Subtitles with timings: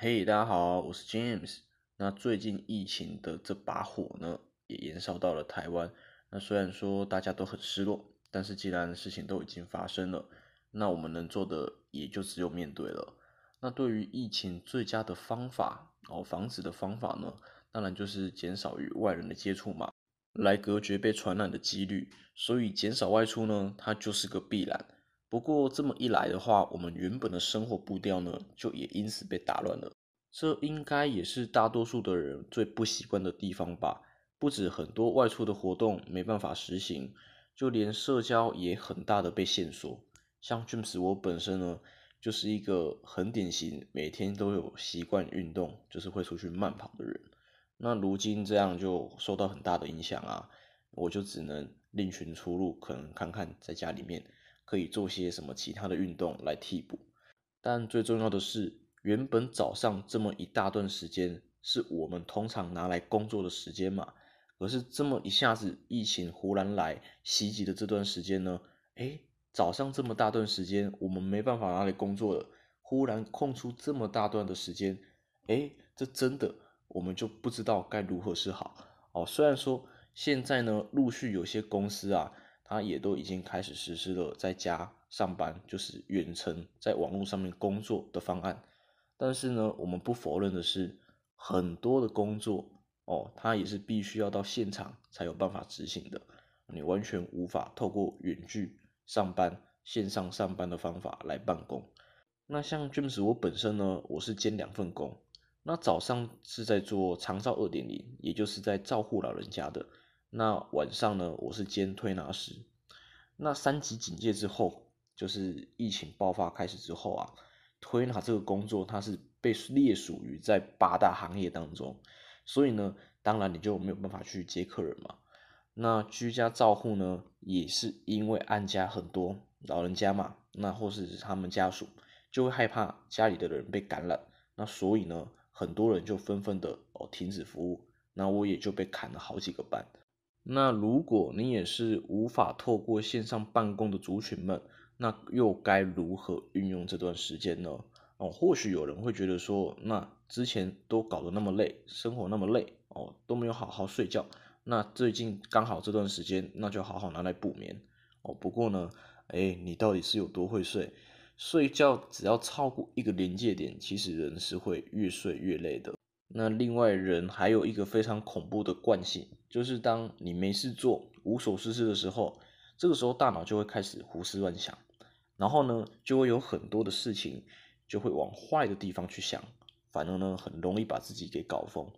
[0.00, 1.58] 嘿，大家好，我是 James。
[1.96, 5.92] 那最近疫情的这把火呢，也延烧到了台湾。
[6.30, 10.24] 那虽然说大家都很失落，但是既然事情都已经发生了，
[10.70, 13.12] 那我们能做的也就只有面对了。
[13.58, 17.34] 那对于疫情最佳的方法哦，防止的方法呢，
[17.72, 19.92] 当然就是减少与外人的接触嘛，
[20.34, 22.08] 来隔绝被传染的几率。
[22.36, 24.86] 所以减少外出呢，它就是个必然。
[25.30, 29.92] 不过这么一来的话，我们原本的生活步调呢，就也因此被打乱了。
[30.30, 34.02] 这应该也是大多数的人最不习惯的地方吧？
[34.38, 37.12] 不止很多外出的活动没办法实行，
[37.56, 40.04] 就连社交也很大的被限缩。
[40.40, 41.80] 像 James 我本身呢，
[42.20, 47.20] 就是一个很典型，每天都有习惯运动，就是会出去慢跑的人。
[47.76, 50.48] 那如今这样就受到很大的影响啊，
[50.92, 54.24] 我就只能另寻出路，可能看看在家里面。
[54.68, 56.98] 可以做些什么其他的运动来替补，
[57.62, 64.12] 但最重要的是，原本早上这么一大段时间是我们通常拿来工作的时间嘛，
[64.58, 68.60] 可是这么一下子疫情忽然来袭击的这段时间呢，
[68.96, 69.18] 诶，
[69.54, 72.46] 早上这么大段时间我们没办法拿来工作了，
[72.82, 74.98] 忽然空出这么大段的时间，
[75.46, 76.54] 诶，这真的
[76.88, 78.74] 我们就不知道该如何是好
[79.12, 79.24] 哦。
[79.24, 82.30] 虽然说现在呢，陆续有些公司啊。
[82.68, 88.62] 他也都已经开始实施了在家上班，就是远程在网络上面工作的方案。
[89.16, 90.98] 但是呢，我们不否认的是，
[91.34, 92.66] 很多的工作
[93.06, 96.20] 哦，它也是必须要到现场才有办法执行的。
[96.66, 101.82] 你完全无法透过远距上班、线上上班的方法来办公。
[102.46, 105.16] 那像 James 我本身呢，我是兼两份工。
[105.62, 109.86] 那早上是在做长照二点零，也就是在照护老人家的。
[110.30, 112.56] 那晚上呢，我是兼推拿师。
[113.36, 117.32] 那三级警戒之后，就是疫情爆发开始之后啊，
[117.80, 121.98] 推拿这个工作它是被列属于在八大行业当中，
[122.44, 125.14] 所以呢，当然你就没有办法去接客人嘛。
[125.72, 131.88] 那居家照护呢，也是因为案家很多，老人家嘛，那或是他们家属
[132.30, 134.20] 就会害怕家里的人被感染，
[134.56, 139.86] 那所以呢，很多人就纷纷的哦停止服务，那我也就被砍了好几个班。
[140.50, 144.62] 那如果你也是无法透过线上办公的族群们，
[144.96, 147.78] 那又该如何运用这段时间呢？
[148.16, 154.24] 哦，或许有人会觉得说，那之前都搞得那么累，生活那么累，哦，都没有好好睡觉，
[154.64, 157.78] 那最近刚好这段时间，那就好好拿来补眠。
[158.22, 158.88] 哦，不过呢，
[159.26, 160.90] 哎，你到底是有多会睡？
[161.36, 165.97] 睡觉只要超过一个临界点，其实人是会越睡越累的。
[166.38, 172.38] 那另外人还有一个非常恐怖的惯性，就是当你没事做、无所事事的时候，
[172.76, 174.78] 这个时候大脑就会开始胡思乱想，
[175.36, 177.42] 然后呢，就会有很多的事情
[177.88, 179.42] 就会往坏的地方去想，
[179.90, 181.90] 反而呢，很容易把自己给搞疯。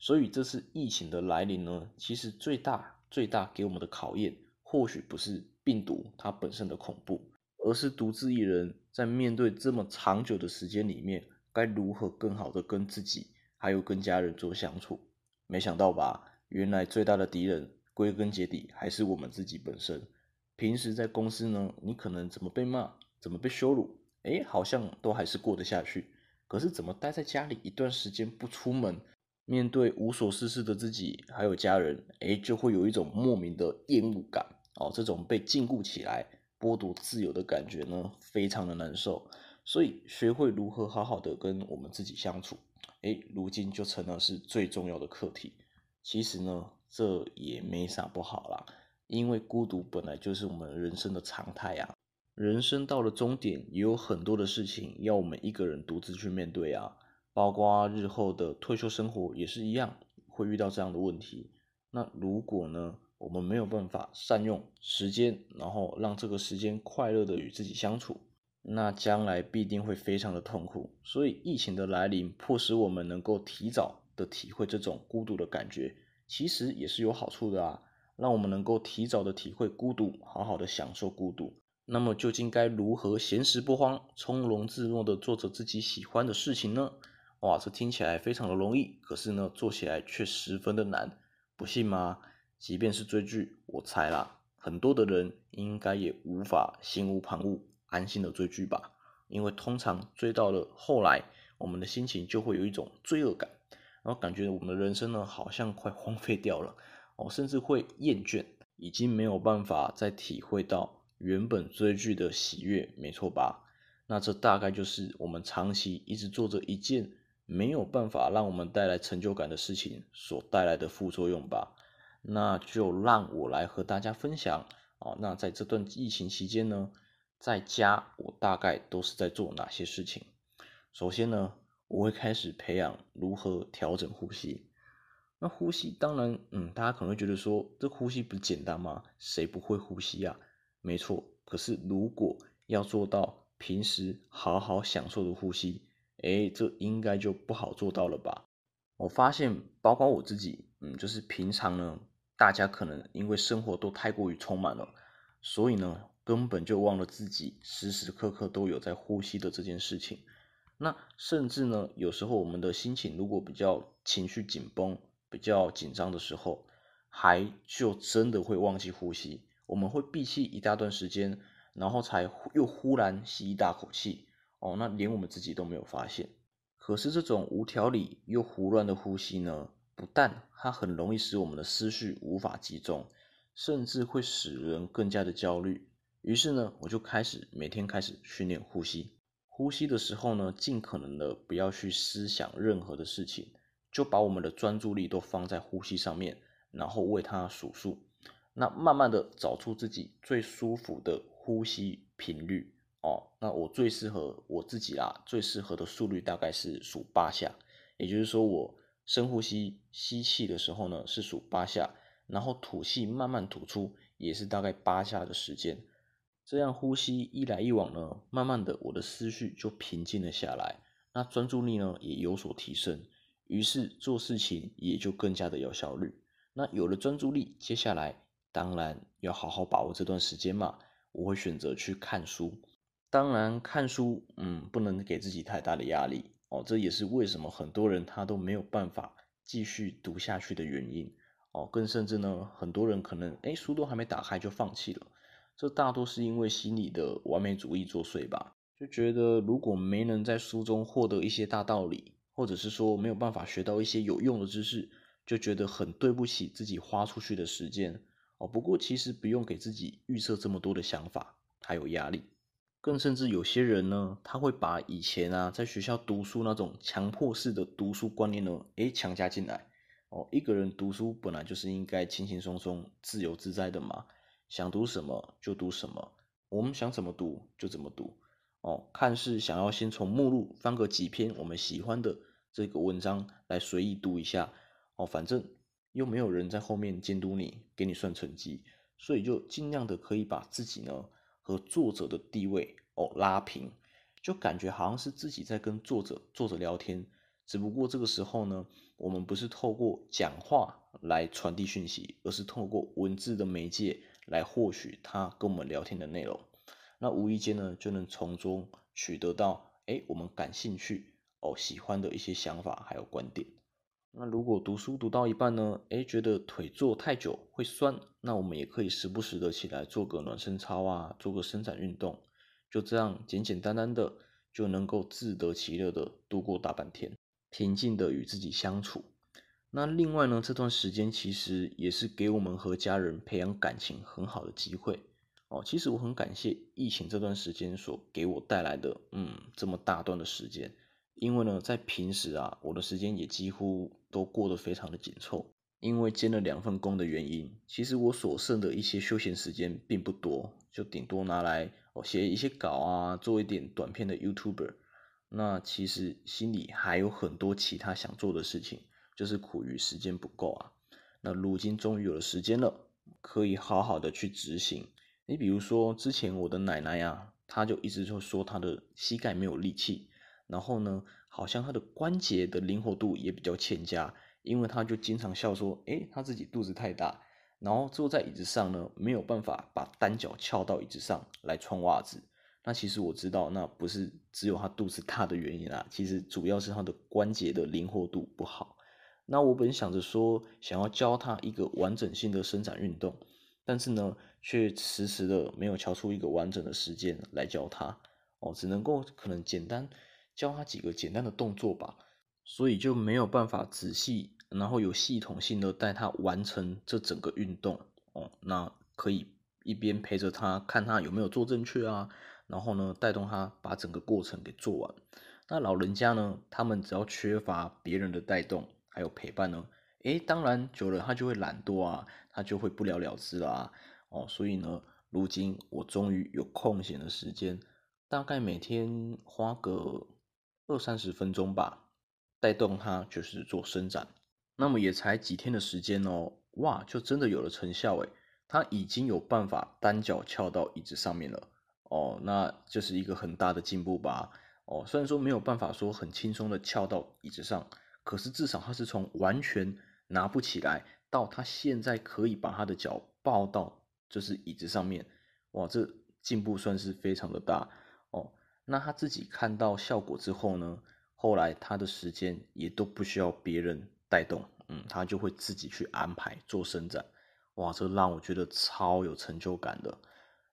[0.00, 7.30] 所以这次疫情的来临呢，其实最大最大给我们的考验，或许不是病毒它本身的恐怖，
[7.64, 13.28] 而是独自一人在面对这么长久的时间里面，该如何更好的跟自己。
[13.64, 15.00] 还有跟家人做相处，
[15.46, 16.22] 没想到吧？
[16.48, 20.02] 原来最大的敌人归根结底还是我们自己本身。
[20.54, 22.92] 平时在公司呢，你可能怎么被骂，
[23.22, 26.10] 怎么被羞辱，哎，好像都还是过得下去。
[26.46, 29.00] 可是怎么待在家里一段时间不出门，
[29.46, 34.44] 面对无所事事的自己还有家人，哎，就会有一种莫名的厌恶感
[34.74, 34.92] 哦。
[34.92, 36.26] 这种被禁锢起来、
[36.60, 39.26] 剥夺自由的感觉呢，非常的难受。
[39.64, 42.58] 所以学会如何好好的跟我们自己相处。
[43.04, 45.52] 哎，如今就成了是最重要的课题。
[46.02, 48.64] 其实呢，这也没啥不好啦，
[49.08, 51.94] 因为孤独本来就是我们人生的常态啊。
[52.34, 56.96] 人生到了终点，也有很多的事情要我们一个人独自去面对啊。
[57.34, 61.50] 包括日后的退休生活也是一样，会遇到这样的问题。
[61.90, 68.18] 那如果呢，我们没有办法善用时间，然后让这个时间快乐的与自己相处。
[68.66, 75.94] 那将来必定会非常的痛苦，所以疫情的来临迫使我们能够提早的体会这种孤独的感觉，
[76.26, 77.82] 其实也是有好处的啊，
[78.16, 81.54] 让我们能够提早的体会孤独，好好的享受孤独。
[81.84, 86.90] 那么究竟该如何闲时不慌，从容自若的做着自己喜欢的事情呢？
[87.40, 91.18] 哇，这听起来非常的容易，可是呢，做起来却十分的难，
[91.56, 92.18] 不信吗？
[92.58, 97.60] 即便是追剧，我猜啦，很多的人应该也无法心无旁骛。
[97.94, 98.90] 安心的追剧吧，
[99.28, 101.22] 因为通常追到了后来，
[101.58, 103.48] 我们的心情就会有一种罪恶感，
[104.02, 106.74] 然后感觉我们的人生呢好像快荒废掉了
[107.14, 108.44] 哦，甚至会厌倦，
[108.76, 113.64] 已经没有办法再体会到原本追剧的喜悦，没错吧？
[114.08, 117.12] 那这大概就是我们长期一直做着一件
[117.46, 121.76] 没有办法让我们带来成就感的事情所带来的副作用吧。
[122.26, 124.66] 那就让我来和大家分享
[124.98, 125.14] 啊。
[125.20, 126.90] 那在这段疫情期间呢，
[127.44, 130.22] 在家我大概都是在做哪些事情？
[130.94, 131.52] 首先呢，
[131.88, 134.70] 我会开始培养如何调整呼吸。
[135.38, 139.02] 那呼吸当然，嗯，大家可能会觉得说，这呼吸不简单吗？
[139.18, 140.40] 谁不会呼吸啊？
[140.80, 141.22] 没错。
[141.44, 145.86] 可是如果要做到平时好好享受的呼吸，
[146.22, 148.46] 哎，这应该就不好做到了吧？
[148.96, 152.00] 我发现，包括我自己，嗯，就是平常呢。
[152.38, 154.88] 大家可能因为生活都太过于充满了，
[155.42, 160.20] 所以呢，根本就忘了自己时时刻刻都有在呼吸的这件事情。
[160.78, 164.98] 那甚至呢，有时候我们的心情如果比较情绪紧绷、
[165.30, 166.66] 比较紧张的时候，
[167.08, 169.42] 还就真的会忘记呼吸。
[169.66, 171.38] 我们会闭气一大段时间，
[171.74, 174.26] 然后才又忽然吸一大口气。
[174.58, 176.28] 哦，那连我们自己都没有发现。
[176.76, 179.68] 可是这种无条理又胡乱的呼吸呢？
[179.94, 183.06] 不但它很容易使我们的思绪无法集中，
[183.54, 185.86] 甚至会使人更加的焦虑。
[186.24, 189.12] 于是呢，我就开始每天开始训练呼吸。
[189.46, 193.46] 呼吸的时候呢，尽可能的不要去思想任何的事情，
[193.92, 196.38] 就把我们的专注力都放在呼吸上面，
[196.70, 198.02] 然后为它数数。
[198.54, 203.22] 那慢慢的找出自己最舒服的呼吸频率哦。
[203.38, 207.54] 那我最适合我自己啦，最适合的速率大概是数八下，
[207.98, 208.74] 也就是说我。
[209.06, 211.94] 深呼吸，吸气的时候呢是数八下，
[212.26, 215.76] 然后吐气慢慢吐出，也是大概八下的时间。
[216.46, 220.80] 这样呼吸一来一往呢，慢慢的我的思绪就平静了下来，
[221.14, 223.02] 那专注力呢也有所提升，
[223.46, 226.20] 于是做事情也就更加的有效率。
[226.52, 230.78] 那有了专注力，接下来当然要好好把握这段时间嘛，
[231.12, 232.60] 我会选择去看书。
[233.10, 236.30] 当然看书，嗯，不能给自己太大的压力。
[236.50, 241.12] 哦，这也是为什么很多人他都没有办法继续读下去的原因。
[241.52, 245.06] 哦，更甚至呢，很多人可能哎书都还没打开就放弃了，
[245.56, 248.56] 这大多是因为心里的完美主义作祟吧？
[248.76, 254.90] 就觉得如果没能在书中获得一些大道理，或者是说没有办法学到一些有用的知识，
[255.24, 258.02] 就觉得很对不起自己花出去的时间。
[258.38, 262.24] 哦，不过其实不用给自己预设这么多的想法，还有压力。
[262.80, 269.68] 更甚至有些人呢，他会把以前啊在学校读书那种强迫式的读书观念呢，诶强加进来。
[270.08, 274.04] 哦，一个人读书本来就是应该轻轻松松、自由自在的嘛，
[274.48, 276.12] 想读什么就读什么，
[276.48, 278.16] 我们想怎么读就怎么读。
[278.60, 282.16] 哦，看似想要先从目录翻个几篇我们喜欢的
[282.52, 284.52] 这个文章来随意读一下。
[284.96, 285.44] 哦，反正
[285.92, 288.62] 又没有人在后面监督你，给你算成绩，
[288.98, 291.04] 所以就尽量的可以把自己呢。
[291.46, 293.70] 和作者的地位哦拉平，
[294.22, 297.04] 就感觉好像是自己在跟作者作者聊天，
[297.44, 298.66] 只不过这个时候呢，
[298.96, 306.40] 我们不是透过讲话来传递讯息，而是透过文字的媒介来获取他跟我们聊天的内容。
[306.98, 313.46] 那无意间呢，就能从中取得到哎我们感兴趣哦喜欢的一些想法还有观点。
[314.16, 322.22] 那如果读书读到一半呢，诶，觉得腿坐太久会酸，那我们也可以时不时的起来做个暖身操啊，做个伸展运动，
[322.70, 324.14] 就这样简简单单的
[324.52, 327.16] 就能够自得其乐的度过大半天，
[327.50, 329.04] 平静的与自己相处。
[329.76, 335.00] 那另外呢，这段时间其实也是给我们和家人培养感情很好的机会
[335.48, 335.64] 哦。
[335.66, 340.72] 其实我很感谢疫情这段时间所给我带来的，嗯，这么大段的时间。
[341.16, 345.50] 因为呢，在平时啊，我的时间也几乎都过得非常的紧凑。
[345.80, 354.74] 因为兼了两份工的原因，其实我所剩的一些休闲时间并不多，就顶多拿来我写一些稿啊，做一点短片的 YouTuber。
[355.30, 358.78] 那其实心里还有很多其他想做的事情，
[359.14, 360.72] 就是苦于时间不够啊。
[361.20, 362.74] 那如今终于有了时间了，
[363.20, 364.88] 可以好好的去执行。
[365.26, 370.08] 你比如说，之前我的奶奶呀，她就一直就说她的膝盖没有力气。
[370.46, 377.18] 然后呢，好像他的关节的灵活度也比较欠佳，因为他就经常笑说，诶，他自己肚子太大，
[377.58, 382.22] 然后坐在椅子上呢，没有办法把单脚翘到椅子上来穿袜子。
[382.62, 388.73] 那其实我知道，那不是只有他肚子大的原因啊，其实主要是他的关节的灵活度不好。
[389.26, 393.16] 那我本想着说，想要教他一个完整性的伸展运动，
[393.64, 397.98] 但是呢，却迟迟的没有敲出一个完整的时间来教他，
[398.40, 399.88] 哦，只能够可能简单。
[400.34, 401.96] 教他几个简单的动作吧，
[402.44, 407.80] 所以就没有办法仔细，然后有系统性的带他完成这整个运动
[408.14, 408.32] 哦。
[408.40, 409.28] 那可以
[409.62, 412.08] 一边陪着他看他有没有做正确啊，
[412.48, 414.94] 然后呢带动他把整个过程给做完。
[415.48, 419.66] 那老人家呢，他们只要缺乏别人的带动还有陪伴呢，
[420.04, 423.72] 诶，当然久了他就会懒惰啊，他就会不了了之啦。
[424.08, 427.58] 哦，所以呢，如今我终于有空闲的时间，
[428.06, 430.06] 大概每天花个
[430.68, 431.88] 二三十分钟吧，
[432.38, 434.06] 带动他就是做伸展。
[434.54, 438.08] 那么也才几天的时间哦，哇，就真的有了成效诶，
[438.46, 441.48] 他已经有办法单脚翘到椅子上面了。
[441.90, 444.30] 哦，那就是一个很大的进步吧。
[444.66, 447.68] 哦，虽然说没有办法说很轻松的翘到椅子上，
[448.04, 453.76] 可是至少他是从完全拿不起来到他现在可以把他的脚抱到
[454.08, 455.04] 就是椅子上面，
[455.52, 455.88] 哇，这
[456.22, 457.68] 进步算是非常的大
[458.10, 458.30] 哦。
[458.64, 460.78] 那他自己看到效果之后呢，
[461.16, 467.04] 后来他的时间也都不需要别人带动，嗯，他就会自己去安排做伸展，
[467.54, 469.98] 哇，这让我觉得超有成就感的。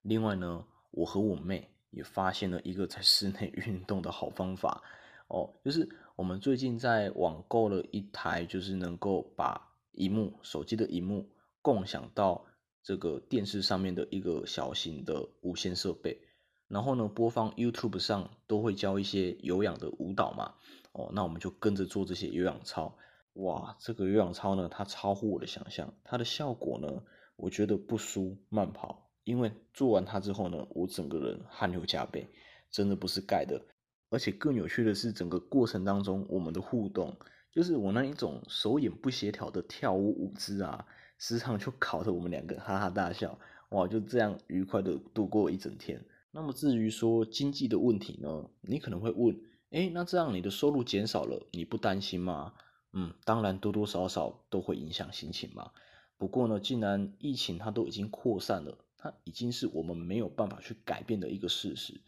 [0.01, 1.67] 另外呢，我和我妹。
[1.91, 4.81] 也发现了一个在室内 运动的好方法
[5.27, 5.85] 哦，就是
[6.21, 11.27] 我们最近在网购了一台，就是能够把荧幕手机的荧幕
[11.63, 12.45] 共享到
[12.83, 16.21] 这个电视上面的一个小型的无线设备，
[16.67, 20.53] 然后呢，播放 YouTube 上都会教一些有氧的舞蹈嘛，
[20.91, 22.95] 哦，那我们就跟着做这些有氧操，
[23.33, 27.01] 哇，这个有氧操呢，它超乎我的想象，它的效果呢，
[27.35, 29.09] 我觉得不输慢跑。
[29.23, 32.27] 因为做完它之后呢，我整个人汗流浃背，
[32.69, 33.65] 真的不是盖的。
[34.11, 37.15] 而且更有趣的是，整个过程当中我们的互动，
[37.49, 40.85] 就是我那一种手眼不协调的跳舞舞姿啊，
[41.17, 43.39] 时常就考得我们两个哈哈大笑，
[43.69, 46.05] 哇，就这样愉快的度过一整天。
[46.31, 49.39] 那么至于说经济的问题呢，你可能会问，
[49.69, 52.53] 哎，那这样你的收入减少了，你不担心吗？
[52.91, 55.71] 嗯，当然多多少少都会影响心情嘛。
[56.17, 58.77] 不过呢，既然疫情它都已经扩散了。
[59.03, 61.99] 它已经是我们没有办法去改变的一个事实。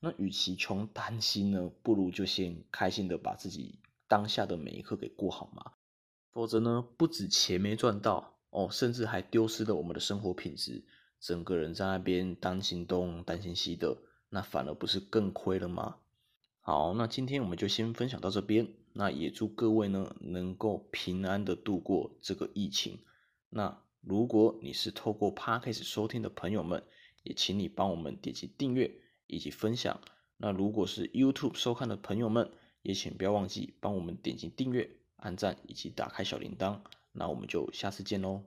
[0.00, 3.78] 那与其穷担心呢，不如就先开心的把自己
[4.08, 5.72] 当下的每一刻给过好嘛。
[6.32, 10.84] 否则呢，不止钱没赚到哦，甚至还丢失了我们的生活品质。
[11.20, 13.98] 整个人在那边担心东担心西的，
[14.30, 15.96] 那反而不是更亏了吗？
[16.60, 18.68] 好，那今天我们就先分享到这边。
[18.92, 22.98] 那也祝各位呢能够平安的度过这个疫情。
[23.48, 23.82] 那。
[24.02, 26.82] 如果你是透过 Podcast 收听的朋友们，
[27.22, 28.90] 也请你帮我们点击订阅
[29.30, 30.00] 以及分享。
[30.36, 32.50] 那如果是 YouTube 收看的朋友们，
[32.82, 36.80] 也请不要忘记帮我们点击订阅、按赞以及打开小铃铛。
[37.12, 38.42] 那我们就下次见喽。